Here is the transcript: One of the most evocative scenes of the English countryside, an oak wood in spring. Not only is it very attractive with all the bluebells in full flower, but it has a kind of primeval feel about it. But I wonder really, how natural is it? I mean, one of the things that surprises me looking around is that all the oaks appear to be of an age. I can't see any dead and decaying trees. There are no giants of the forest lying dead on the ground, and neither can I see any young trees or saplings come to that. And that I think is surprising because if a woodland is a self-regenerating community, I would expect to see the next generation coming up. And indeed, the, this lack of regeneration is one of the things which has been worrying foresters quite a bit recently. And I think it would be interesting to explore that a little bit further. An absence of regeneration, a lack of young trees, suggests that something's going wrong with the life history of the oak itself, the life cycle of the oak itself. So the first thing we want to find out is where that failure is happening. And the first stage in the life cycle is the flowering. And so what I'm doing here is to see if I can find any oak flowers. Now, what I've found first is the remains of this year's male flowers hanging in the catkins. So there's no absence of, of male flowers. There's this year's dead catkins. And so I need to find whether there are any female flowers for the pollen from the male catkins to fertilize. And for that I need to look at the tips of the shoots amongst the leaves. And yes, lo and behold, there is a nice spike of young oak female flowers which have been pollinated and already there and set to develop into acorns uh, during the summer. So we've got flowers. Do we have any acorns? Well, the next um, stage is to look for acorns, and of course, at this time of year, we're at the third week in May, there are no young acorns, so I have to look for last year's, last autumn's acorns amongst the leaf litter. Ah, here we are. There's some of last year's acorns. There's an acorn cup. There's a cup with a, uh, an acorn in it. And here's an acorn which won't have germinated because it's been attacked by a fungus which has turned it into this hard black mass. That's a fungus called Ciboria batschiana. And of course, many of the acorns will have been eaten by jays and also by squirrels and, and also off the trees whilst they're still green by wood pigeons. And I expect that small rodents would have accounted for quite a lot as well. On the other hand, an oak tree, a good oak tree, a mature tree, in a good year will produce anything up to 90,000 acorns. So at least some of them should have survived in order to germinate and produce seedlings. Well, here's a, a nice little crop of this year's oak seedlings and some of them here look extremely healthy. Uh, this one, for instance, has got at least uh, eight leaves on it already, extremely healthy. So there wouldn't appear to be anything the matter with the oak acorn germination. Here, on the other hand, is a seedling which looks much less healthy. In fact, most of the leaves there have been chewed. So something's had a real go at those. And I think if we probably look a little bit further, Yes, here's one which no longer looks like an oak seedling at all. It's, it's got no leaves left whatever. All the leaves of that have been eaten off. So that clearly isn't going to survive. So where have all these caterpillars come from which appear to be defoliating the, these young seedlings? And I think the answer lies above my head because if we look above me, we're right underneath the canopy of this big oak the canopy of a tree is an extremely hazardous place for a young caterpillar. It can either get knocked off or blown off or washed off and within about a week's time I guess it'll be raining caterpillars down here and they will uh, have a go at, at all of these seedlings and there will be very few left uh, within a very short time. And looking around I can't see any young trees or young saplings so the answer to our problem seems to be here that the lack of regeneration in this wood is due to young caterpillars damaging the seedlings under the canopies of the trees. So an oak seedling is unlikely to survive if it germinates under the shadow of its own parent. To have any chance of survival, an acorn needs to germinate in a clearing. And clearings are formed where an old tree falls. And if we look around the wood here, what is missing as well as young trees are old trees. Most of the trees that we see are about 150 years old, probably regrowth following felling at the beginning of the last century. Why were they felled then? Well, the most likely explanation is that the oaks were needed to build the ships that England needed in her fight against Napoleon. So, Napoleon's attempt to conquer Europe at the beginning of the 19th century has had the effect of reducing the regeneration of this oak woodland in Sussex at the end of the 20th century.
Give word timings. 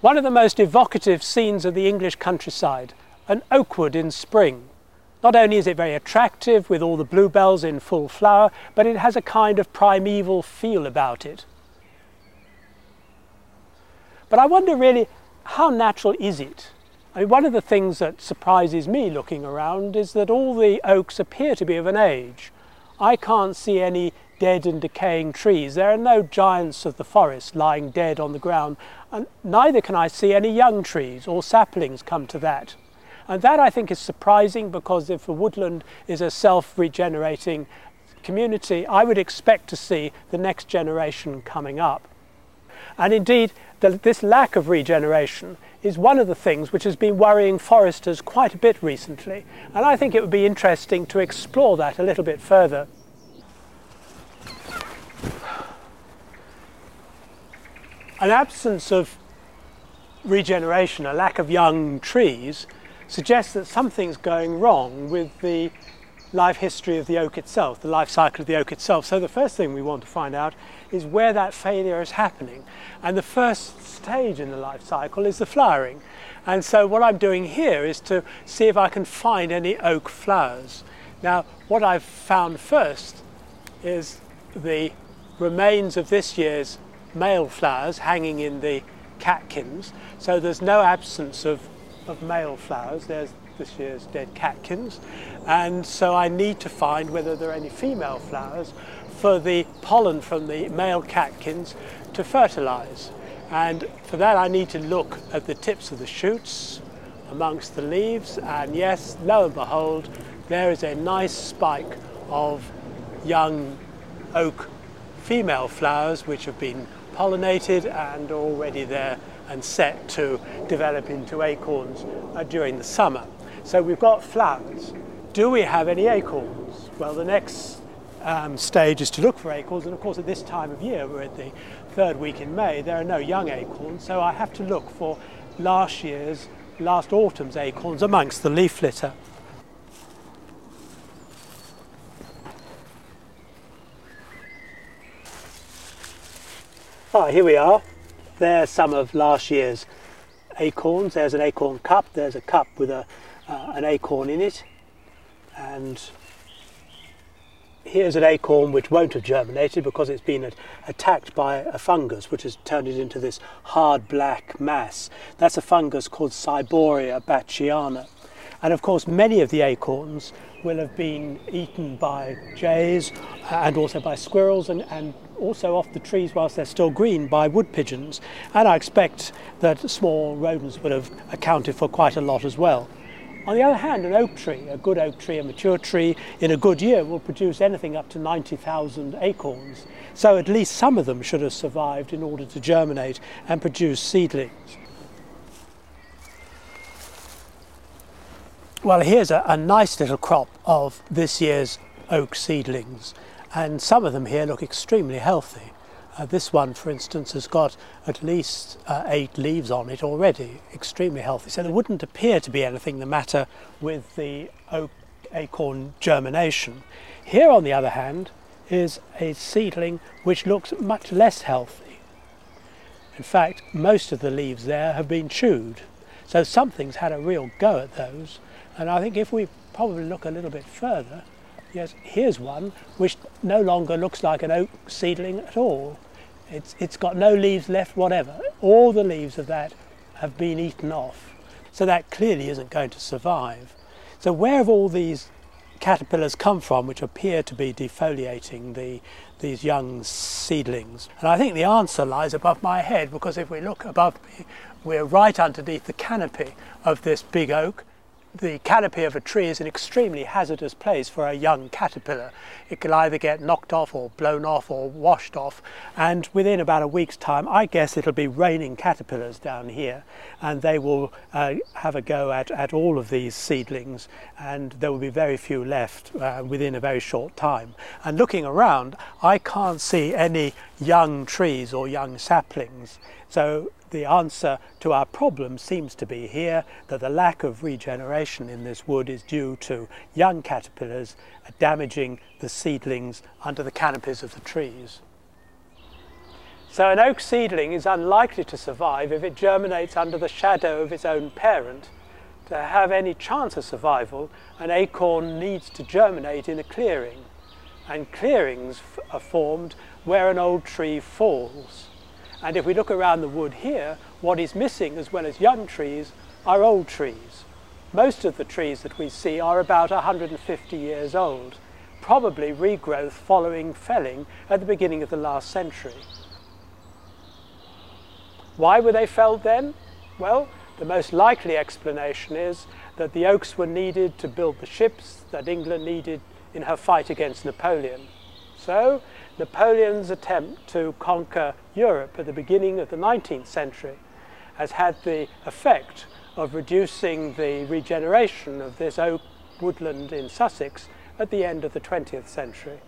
One 0.00 0.16
of 0.16 0.24
the 0.24 0.30
most 0.30 0.58
evocative 0.58 1.22
scenes 1.22 1.66
of 1.66 1.74
the 1.74 1.86
English 1.86 2.16
countryside, 2.16 2.94
an 3.28 3.42
oak 3.50 3.76
wood 3.76 3.94
in 3.94 4.10
spring. 4.10 4.70
Not 5.22 5.36
only 5.36 5.58
is 5.58 5.66
it 5.66 5.76
very 5.76 5.94
attractive 5.94 6.70
with 6.70 6.80
all 6.80 6.96
the 6.96 7.04
bluebells 7.04 7.64
in 7.64 7.80
full 7.80 8.08
flower, 8.08 8.50
but 8.74 8.86
it 8.86 8.96
has 8.96 9.14
a 9.14 9.20
kind 9.20 9.58
of 9.58 9.70
primeval 9.74 10.42
feel 10.42 10.86
about 10.86 11.26
it. 11.26 11.44
But 14.30 14.38
I 14.38 14.46
wonder 14.46 14.74
really, 14.74 15.06
how 15.44 15.68
natural 15.68 16.14
is 16.18 16.40
it? 16.40 16.70
I 17.14 17.20
mean, 17.20 17.28
one 17.28 17.44
of 17.44 17.52
the 17.52 17.60
things 17.60 17.98
that 17.98 18.22
surprises 18.22 18.88
me 18.88 19.10
looking 19.10 19.44
around 19.44 19.96
is 19.96 20.14
that 20.14 20.30
all 20.30 20.54
the 20.54 20.80
oaks 20.82 21.20
appear 21.20 21.54
to 21.56 21.66
be 21.66 21.76
of 21.76 21.84
an 21.84 21.98
age. 21.98 22.52
I 22.98 23.16
can't 23.16 23.54
see 23.54 23.80
any 23.80 24.14
dead 24.40 24.66
and 24.66 24.80
decaying 24.80 25.32
trees. 25.32 25.76
There 25.76 25.90
are 25.90 25.96
no 25.96 26.22
giants 26.22 26.84
of 26.84 26.96
the 26.96 27.04
forest 27.04 27.54
lying 27.54 27.90
dead 27.90 28.18
on 28.18 28.32
the 28.32 28.40
ground, 28.40 28.76
and 29.12 29.28
neither 29.44 29.80
can 29.80 29.94
I 29.94 30.08
see 30.08 30.34
any 30.34 30.50
young 30.50 30.82
trees 30.82 31.28
or 31.28 31.44
saplings 31.44 32.02
come 32.02 32.26
to 32.26 32.38
that. 32.40 32.74
And 33.28 33.42
that 33.42 33.60
I 33.60 33.70
think 33.70 33.92
is 33.92 34.00
surprising 34.00 34.70
because 34.70 35.08
if 35.08 35.28
a 35.28 35.32
woodland 35.32 35.84
is 36.08 36.20
a 36.20 36.32
self-regenerating 36.32 37.68
community, 38.24 38.84
I 38.86 39.04
would 39.04 39.18
expect 39.18 39.68
to 39.68 39.76
see 39.76 40.10
the 40.32 40.38
next 40.38 40.66
generation 40.66 41.42
coming 41.42 41.78
up. 41.78 42.08
And 42.98 43.12
indeed, 43.12 43.52
the, 43.80 43.90
this 43.90 44.22
lack 44.22 44.56
of 44.56 44.68
regeneration 44.68 45.58
is 45.82 45.96
one 45.96 46.18
of 46.18 46.26
the 46.26 46.34
things 46.34 46.72
which 46.72 46.84
has 46.84 46.96
been 46.96 47.18
worrying 47.18 47.58
foresters 47.58 48.20
quite 48.20 48.54
a 48.54 48.58
bit 48.58 48.82
recently. 48.82 49.44
And 49.74 49.84
I 49.84 49.96
think 49.96 50.14
it 50.14 50.22
would 50.22 50.30
be 50.30 50.44
interesting 50.46 51.06
to 51.06 51.18
explore 51.18 51.76
that 51.76 51.98
a 51.98 52.02
little 52.02 52.24
bit 52.24 52.40
further. 52.40 52.88
An 58.20 58.28
absence 58.28 58.92
of 58.92 59.16
regeneration, 60.24 61.06
a 61.06 61.14
lack 61.14 61.38
of 61.38 61.50
young 61.50 62.00
trees, 62.00 62.66
suggests 63.08 63.54
that 63.54 63.66
something's 63.66 64.18
going 64.18 64.60
wrong 64.60 65.08
with 65.08 65.40
the 65.40 65.70
life 66.34 66.58
history 66.58 66.98
of 66.98 67.06
the 67.06 67.16
oak 67.16 67.38
itself, 67.38 67.80
the 67.80 67.88
life 67.88 68.10
cycle 68.10 68.42
of 68.42 68.46
the 68.46 68.56
oak 68.56 68.72
itself. 68.72 69.06
So 69.06 69.18
the 69.18 69.26
first 69.26 69.56
thing 69.56 69.72
we 69.72 69.80
want 69.80 70.02
to 70.02 70.06
find 70.06 70.34
out 70.34 70.52
is 70.92 71.06
where 71.06 71.32
that 71.32 71.54
failure 71.54 72.02
is 72.02 72.12
happening. 72.12 72.62
And 73.02 73.16
the 73.16 73.22
first 73.22 73.82
stage 73.82 74.38
in 74.38 74.50
the 74.50 74.58
life 74.58 74.84
cycle 74.84 75.24
is 75.24 75.38
the 75.38 75.46
flowering. 75.46 76.02
And 76.46 76.62
so 76.62 76.86
what 76.86 77.02
I'm 77.02 77.16
doing 77.16 77.46
here 77.46 77.86
is 77.86 78.00
to 78.00 78.22
see 78.44 78.68
if 78.68 78.76
I 78.76 78.90
can 78.90 79.06
find 79.06 79.50
any 79.50 79.78
oak 79.78 80.10
flowers. 80.10 80.84
Now, 81.22 81.46
what 81.68 81.82
I've 81.82 82.02
found 82.02 82.60
first 82.60 83.22
is 83.82 84.20
the 84.54 84.92
remains 85.38 85.96
of 85.96 86.10
this 86.10 86.36
year's 86.36 86.76
male 87.14 87.48
flowers 87.48 87.98
hanging 87.98 88.40
in 88.40 88.60
the 88.60 88.82
catkins. 89.18 89.92
So 90.18 90.40
there's 90.40 90.62
no 90.62 90.82
absence 90.82 91.44
of, 91.44 91.68
of 92.06 92.22
male 92.22 92.56
flowers. 92.56 93.06
There's 93.06 93.32
this 93.58 93.78
year's 93.78 94.06
dead 94.06 94.34
catkins. 94.34 95.00
And 95.46 95.84
so 95.86 96.14
I 96.16 96.28
need 96.28 96.60
to 96.60 96.68
find 96.68 97.10
whether 97.10 97.36
there 97.36 97.50
are 97.50 97.54
any 97.54 97.68
female 97.68 98.18
flowers 98.18 98.72
for 99.18 99.38
the 99.38 99.66
pollen 99.82 100.20
from 100.20 100.46
the 100.46 100.68
male 100.70 101.02
catkins 101.02 101.74
to 102.14 102.24
fertilize. 102.24 103.10
And 103.50 103.86
for 104.04 104.16
that 104.16 104.36
I 104.36 104.48
need 104.48 104.70
to 104.70 104.78
look 104.78 105.18
at 105.32 105.46
the 105.46 105.54
tips 105.54 105.92
of 105.92 105.98
the 105.98 106.06
shoots 106.06 106.80
amongst 107.30 107.76
the 107.76 107.82
leaves. 107.82 108.38
And 108.38 108.74
yes, 108.74 109.16
lo 109.22 109.44
and 109.44 109.54
behold, 109.54 110.08
there 110.48 110.70
is 110.70 110.82
a 110.82 110.94
nice 110.94 111.32
spike 111.32 111.96
of 112.28 112.70
young 113.24 113.78
oak 114.34 114.68
female 115.22 115.68
flowers 115.68 116.26
which 116.26 116.46
have 116.46 116.58
been 116.58 116.86
pollinated 117.14 117.84
and 117.84 118.30
already 118.30 118.84
there 118.84 119.18
and 119.48 119.64
set 119.64 120.08
to 120.08 120.40
develop 120.68 121.10
into 121.10 121.42
acorns 121.42 122.04
uh, 122.34 122.42
during 122.44 122.78
the 122.78 122.84
summer. 122.84 123.26
So 123.64 123.82
we've 123.82 123.98
got 123.98 124.22
flowers. 124.22 124.92
Do 125.32 125.50
we 125.50 125.62
have 125.62 125.88
any 125.88 126.06
acorns? 126.06 126.90
Well, 126.98 127.14
the 127.14 127.24
next 127.24 127.80
um, 128.22 128.56
stage 128.56 129.00
is 129.00 129.10
to 129.10 129.22
look 129.22 129.38
for 129.38 129.50
acorns, 129.52 129.86
and 129.86 129.94
of 129.94 130.00
course, 130.00 130.18
at 130.18 130.26
this 130.26 130.42
time 130.42 130.70
of 130.70 130.82
year, 130.82 131.06
we're 131.06 131.22
at 131.22 131.36
the 131.36 131.52
third 131.92 132.18
week 132.18 132.40
in 132.40 132.54
May, 132.54 132.82
there 132.82 132.96
are 132.96 133.04
no 133.04 133.16
young 133.16 133.48
acorns, 133.48 134.04
so 134.04 134.20
I 134.20 134.32
have 134.32 134.52
to 134.54 134.62
look 134.62 134.88
for 134.90 135.18
last 135.58 136.04
year's, 136.04 136.48
last 136.78 137.12
autumn's 137.12 137.56
acorns 137.56 138.02
amongst 138.02 138.42
the 138.42 138.50
leaf 138.50 138.82
litter. 138.82 139.12
Ah, 147.12 147.26
here 147.26 147.42
we 147.42 147.56
are. 147.56 147.82
There's 148.38 148.70
some 148.70 148.94
of 148.94 149.14
last 149.16 149.50
year's 149.50 149.84
acorns. 150.60 151.14
There's 151.14 151.34
an 151.34 151.40
acorn 151.40 151.80
cup. 151.80 152.06
There's 152.12 152.36
a 152.36 152.40
cup 152.40 152.68
with 152.78 152.88
a, 152.88 153.04
uh, 153.48 153.72
an 153.74 153.84
acorn 153.84 154.30
in 154.30 154.40
it. 154.40 154.62
And 155.56 156.00
here's 157.82 158.14
an 158.14 158.22
acorn 158.22 158.70
which 158.70 158.92
won't 158.92 159.14
have 159.14 159.24
germinated 159.24 159.82
because 159.82 160.08
it's 160.08 160.22
been 160.22 160.52
attacked 160.86 161.34
by 161.34 161.56
a 161.56 161.78
fungus 161.78 162.30
which 162.30 162.44
has 162.44 162.58
turned 162.64 162.86
it 162.86 162.96
into 162.96 163.18
this 163.18 163.40
hard 163.64 164.06
black 164.06 164.60
mass. 164.60 165.10
That's 165.36 165.56
a 165.56 165.62
fungus 165.62 166.06
called 166.06 166.30
Ciboria 166.30 167.20
batschiana. 167.24 168.06
And 168.62 168.72
of 168.72 168.82
course, 168.82 169.08
many 169.08 169.40
of 169.40 169.50
the 169.50 169.62
acorns 169.62 170.32
will 170.62 170.76
have 170.76 170.96
been 170.96 171.40
eaten 171.50 171.96
by 171.96 172.36
jays 172.54 173.10
and 173.50 173.76
also 173.76 173.98
by 173.98 174.14
squirrels 174.14 174.68
and, 174.68 174.82
and 174.92 175.12
also 175.40 175.76
off 175.76 175.92
the 175.92 175.98
trees 175.98 176.34
whilst 176.34 176.56
they're 176.56 176.64
still 176.64 176.90
green 176.90 177.26
by 177.26 177.48
wood 177.48 177.72
pigeons. 177.72 178.20
And 178.54 178.68
I 178.68 178.76
expect 178.76 179.32
that 179.60 179.90
small 179.90 180.36
rodents 180.36 180.82
would 180.82 180.92
have 180.92 181.10
accounted 181.32 181.74
for 181.74 181.88
quite 181.88 182.16
a 182.16 182.20
lot 182.20 182.44
as 182.44 182.56
well. 182.58 182.88
On 183.46 183.56
the 183.56 183.62
other 183.62 183.76
hand, 183.76 184.04
an 184.04 184.12
oak 184.12 184.36
tree, 184.36 184.68
a 184.68 184.76
good 184.76 184.98
oak 184.98 185.18
tree, 185.18 185.38
a 185.38 185.42
mature 185.42 185.78
tree, 185.78 186.14
in 186.40 186.50
a 186.50 186.56
good 186.56 186.82
year 186.82 187.04
will 187.04 187.18
produce 187.18 187.60
anything 187.60 187.96
up 187.96 188.08
to 188.10 188.18
90,000 188.18 189.16
acorns. 189.20 189.86
So 190.14 190.36
at 190.36 190.46
least 190.46 190.72
some 190.76 190.98
of 190.98 191.06
them 191.06 191.22
should 191.22 191.40
have 191.40 191.54
survived 191.54 192.12
in 192.12 192.22
order 192.22 192.44
to 192.44 192.60
germinate 192.60 193.18
and 193.48 193.60
produce 193.60 194.00
seedlings. 194.00 194.76
Well, 198.82 199.00
here's 199.00 199.30
a, 199.30 199.42
a 199.46 199.56
nice 199.56 199.98
little 200.00 200.16
crop 200.16 200.48
of 200.64 201.02
this 201.10 201.40
year's 201.40 201.78
oak 202.10 202.34
seedlings 202.34 203.14
and 203.54 203.80
some 203.82 204.04
of 204.04 204.12
them 204.12 204.26
here 204.26 204.46
look 204.46 204.62
extremely 204.62 205.18
healthy. 205.18 205.72
Uh, 206.18 206.26
this 206.26 206.52
one, 206.52 206.74
for 206.74 206.90
instance, 206.90 207.32
has 207.32 207.46
got 207.46 207.76
at 208.06 208.22
least 208.22 208.78
uh, 208.86 209.04
eight 209.06 209.38
leaves 209.38 209.70
on 209.70 209.88
it 209.88 210.02
already, 210.02 210.60
extremely 210.74 211.20
healthy. 211.20 211.50
So 211.50 211.62
there 211.62 211.72
wouldn't 211.72 212.02
appear 212.02 212.40
to 212.40 212.50
be 212.50 212.64
anything 212.64 212.98
the 212.98 213.06
matter 213.06 213.46
with 213.80 214.16
the 214.16 214.50
oak 214.70 214.90
acorn 215.32 215.94
germination. 216.00 216.82
Here, 217.24 217.50
on 217.50 217.64
the 217.64 217.72
other 217.72 217.90
hand, 217.90 218.30
is 218.68 219.00
a 219.18 219.32
seedling 219.32 220.00
which 220.24 220.46
looks 220.46 220.72
much 220.80 221.12
less 221.12 221.42
healthy. 221.42 221.98
In 223.16 223.24
fact, 223.24 223.62
most 223.72 224.12
of 224.12 224.20
the 224.20 224.30
leaves 224.30 224.64
there 224.64 224.92
have 224.92 225.08
been 225.08 225.28
chewed. 225.28 225.82
So 226.26 226.44
something's 226.44 226.96
had 226.96 227.12
a 227.12 227.18
real 227.18 227.50
go 227.58 227.78
at 227.78 227.96
those. 227.96 228.38
And 228.76 228.88
I 228.88 229.00
think 229.00 229.16
if 229.16 229.32
we 229.32 229.48
probably 229.72 230.04
look 230.04 230.24
a 230.24 230.30
little 230.30 230.50
bit 230.50 230.64
further, 230.64 231.24
Yes, 231.72 231.94
here's 232.02 232.40
one 232.40 232.72
which 232.96 233.16
no 233.42 233.60
longer 233.60 233.96
looks 233.96 234.24
like 234.24 234.42
an 234.42 234.50
oak 234.50 234.70
seedling 234.88 235.38
at 235.40 235.56
all. 235.56 235.98
It's, 236.50 236.74
it's 236.80 236.96
got 236.96 237.16
no 237.16 237.32
leaves 237.32 237.68
left 237.68 237.96
whatever. 237.96 238.40
All 238.60 238.92
the 238.92 239.04
leaves 239.04 239.38
of 239.38 239.46
that 239.46 239.72
have 240.14 240.36
been 240.36 240.58
eaten 240.58 240.90
off. 240.90 241.32
So 241.70 241.86
that 241.86 242.10
clearly 242.10 242.48
isn't 242.48 242.70
going 242.70 242.90
to 242.90 243.00
survive. 243.00 243.74
So 244.18 244.32
where 244.32 244.56
have 244.56 244.68
all 244.68 244.88
these 244.88 245.28
caterpillars 245.78 246.34
come 246.34 246.60
from 246.60 246.86
which 246.86 247.02
appear 247.02 247.42
to 247.44 247.54
be 247.54 247.72
defoliating 247.72 248.74
the, 248.74 249.00
these 249.38 249.62
young 249.62 250.02
seedlings? 250.02 251.08
And 251.20 251.28
I 251.28 251.38
think 251.38 251.54
the 251.54 251.62
answer 251.62 252.04
lies 252.04 252.34
above 252.34 252.64
my 252.64 252.80
head 252.82 253.12
because 253.12 253.38
if 253.38 253.48
we 253.48 253.60
look 253.60 253.84
above 253.84 254.16
me, 254.24 254.44
we're 254.82 255.04
right 255.04 255.38
underneath 255.38 255.84
the 255.84 255.92
canopy 255.92 256.54
of 256.84 257.02
this 257.02 257.22
big 257.22 257.52
oak 257.52 257.84
the 258.34 258.60
canopy 258.60 259.02
of 259.02 259.16
a 259.16 259.20
tree 259.20 259.46
is 259.46 259.60
an 259.60 259.66
extremely 259.66 260.22
hazardous 260.22 260.72
place 260.72 261.08
for 261.08 261.26
a 261.26 261.32
young 261.32 261.68
caterpillar. 261.68 262.30
It 262.68 262.80
can 262.80 262.92
either 262.92 263.18
get 263.18 263.40
knocked 263.40 263.72
off 263.72 263.92
or 263.94 264.10
blown 264.16 264.44
off 264.44 264.70
or 264.70 264.88
washed 264.88 265.36
off 265.36 265.60
and 265.96 266.28
within 266.32 266.60
about 266.60 266.82
a 266.82 266.86
week's 266.86 267.16
time 267.16 267.48
I 267.48 267.66
guess 267.66 267.96
it'll 267.96 268.12
be 268.12 268.28
raining 268.28 268.76
caterpillars 268.76 269.40
down 269.40 269.68
here 269.68 270.04
and 270.40 270.62
they 270.62 270.78
will 270.78 271.12
uh, 271.32 271.54
have 271.74 271.96
a 271.96 272.02
go 272.02 272.30
at, 272.30 272.52
at 272.52 272.72
all 272.72 272.98
of 272.98 273.10
these 273.10 273.34
seedlings 273.34 274.06
and 274.38 274.72
there 274.78 274.92
will 274.92 274.98
be 275.00 275.08
very 275.08 275.36
few 275.36 275.64
left 275.64 276.14
uh, 276.14 276.44
within 276.46 276.76
a 276.76 276.80
very 276.80 277.00
short 277.00 277.36
time. 277.36 277.74
And 278.04 278.16
looking 278.16 278.44
around 278.44 278.96
I 279.22 279.38
can't 279.38 279.80
see 279.80 280.14
any 280.14 280.54
young 280.80 281.26
trees 281.26 281.74
or 281.74 281.88
young 281.88 282.16
saplings 282.16 283.00
so 283.28 283.72
the 283.90 284.04
answer 284.04 284.58
to 284.80 284.92
our 284.92 285.06
problem 285.06 285.58
seems 285.58 285.94
to 285.96 286.06
be 286.06 286.26
here 286.26 286.64
that 286.88 287.00
the 287.00 287.08
lack 287.08 287.42
of 287.42 287.62
regeneration 287.62 288.48
in 288.48 288.64
this 288.64 288.86
wood 288.86 289.08
is 289.08 289.22
due 289.22 289.56
to 289.60 289.88
young 290.14 290.42
caterpillars 290.42 291.16
damaging 291.58 292.20
the 292.40 292.48
seedlings 292.48 293.22
under 293.44 293.62
the 293.62 293.70
canopies 293.70 294.22
of 294.22 294.34
the 294.34 294.40
trees. 294.40 295.00
So 296.70 296.88
an 296.88 297.00
oak 297.00 297.18
seedling 297.18 297.72
is 297.72 297.84
unlikely 297.84 298.44
to 298.44 298.56
survive 298.56 299.10
if 299.10 299.24
it 299.24 299.34
germinates 299.34 299.96
under 299.96 300.16
the 300.16 300.28
shadow 300.28 300.82
of 300.82 300.92
its 300.92 301.04
own 301.04 301.30
parent. 301.30 301.90
To 302.46 302.56
have 302.56 302.92
any 302.92 303.14
chance 303.14 303.56
of 303.56 303.64
survival, 303.64 304.30
an 304.58 304.70
acorn 304.70 305.38
needs 305.38 305.68
to 305.70 305.82
germinate 305.82 306.48
in 306.48 306.58
a 306.58 306.64
clearing. 306.64 307.24
And 307.88 308.10
clearings 308.12 308.82
are 309.10 309.20
formed 309.20 309.74
where 310.04 310.30
an 310.30 310.38
old 310.38 310.64
tree 310.64 311.00
falls. 311.00 311.89
And 312.42 312.56
if 312.56 312.64
we 312.64 312.74
look 312.74 312.90
around 312.90 313.20
the 313.20 313.28
wood 313.28 313.54
here, 313.54 313.98
what 314.20 314.40
is 314.40 314.54
missing 314.54 314.96
as 314.96 315.12
well 315.12 315.26
as 315.26 315.40
young 315.40 315.66
trees 315.66 316.12
are 316.46 316.62
old 316.62 316.88
trees. 316.88 317.44
Most 317.92 318.24
of 318.24 318.36
the 318.36 318.44
trees 318.44 318.82
that 318.82 318.98
we 318.98 319.08
see 319.08 319.40
are 319.40 319.60
about 319.60 319.90
150 319.90 320.76
years 320.76 321.14
old, 321.14 321.56
probably 322.00 322.52
regrowth 322.52 323.12
following 323.12 323.74
felling 323.74 324.26
at 324.48 324.60
the 324.60 324.66
beginning 324.66 325.02
of 325.02 325.10
the 325.10 325.16
last 325.16 325.50
century. 325.50 325.94
Why 328.56 328.80
were 328.80 328.92
they 328.92 329.06
felled 329.06 329.42
then? 329.42 329.74
Well, 330.18 330.48
the 330.78 330.84
most 330.84 331.12
likely 331.12 331.56
explanation 331.56 332.36
is 332.36 332.66
that 332.96 333.12
the 333.12 333.26
oaks 333.26 333.58
were 333.58 333.66
needed 333.66 334.18
to 334.18 334.28
build 334.28 334.60
the 334.60 334.66
ships 334.66 335.24
that 335.30 335.48
England 335.48 335.84
needed 335.84 336.20
in 336.54 336.62
her 336.62 336.76
fight 336.76 337.10
against 337.10 337.44
Napoleon. 337.44 338.08
So, 338.60 339.00
Napoleon's 339.38 340.10
attempt 340.10 340.68
to 340.68 340.94
conquer 340.98 341.54
Europe 341.74 342.16
at 342.18 342.26
the 342.26 342.32
beginning 342.32 342.78
of 342.78 342.90
the 342.90 342.96
19th 342.96 343.46
century 343.46 343.98
has 344.56 344.72
had 344.72 344.96
the 345.02 345.28
effect 345.46 346.04
of 346.36 346.54
reducing 346.54 347.34
the 347.34 347.64
regeneration 347.64 348.60
of 348.60 348.76
this 348.76 348.98
oak 348.98 349.22
woodland 349.62 350.12
in 350.12 350.28
Sussex 350.28 350.88
at 351.18 351.30
the 351.30 351.42
end 351.42 351.64
of 351.64 351.72
the 351.72 351.80
20th 351.80 352.28
century. 352.28 352.80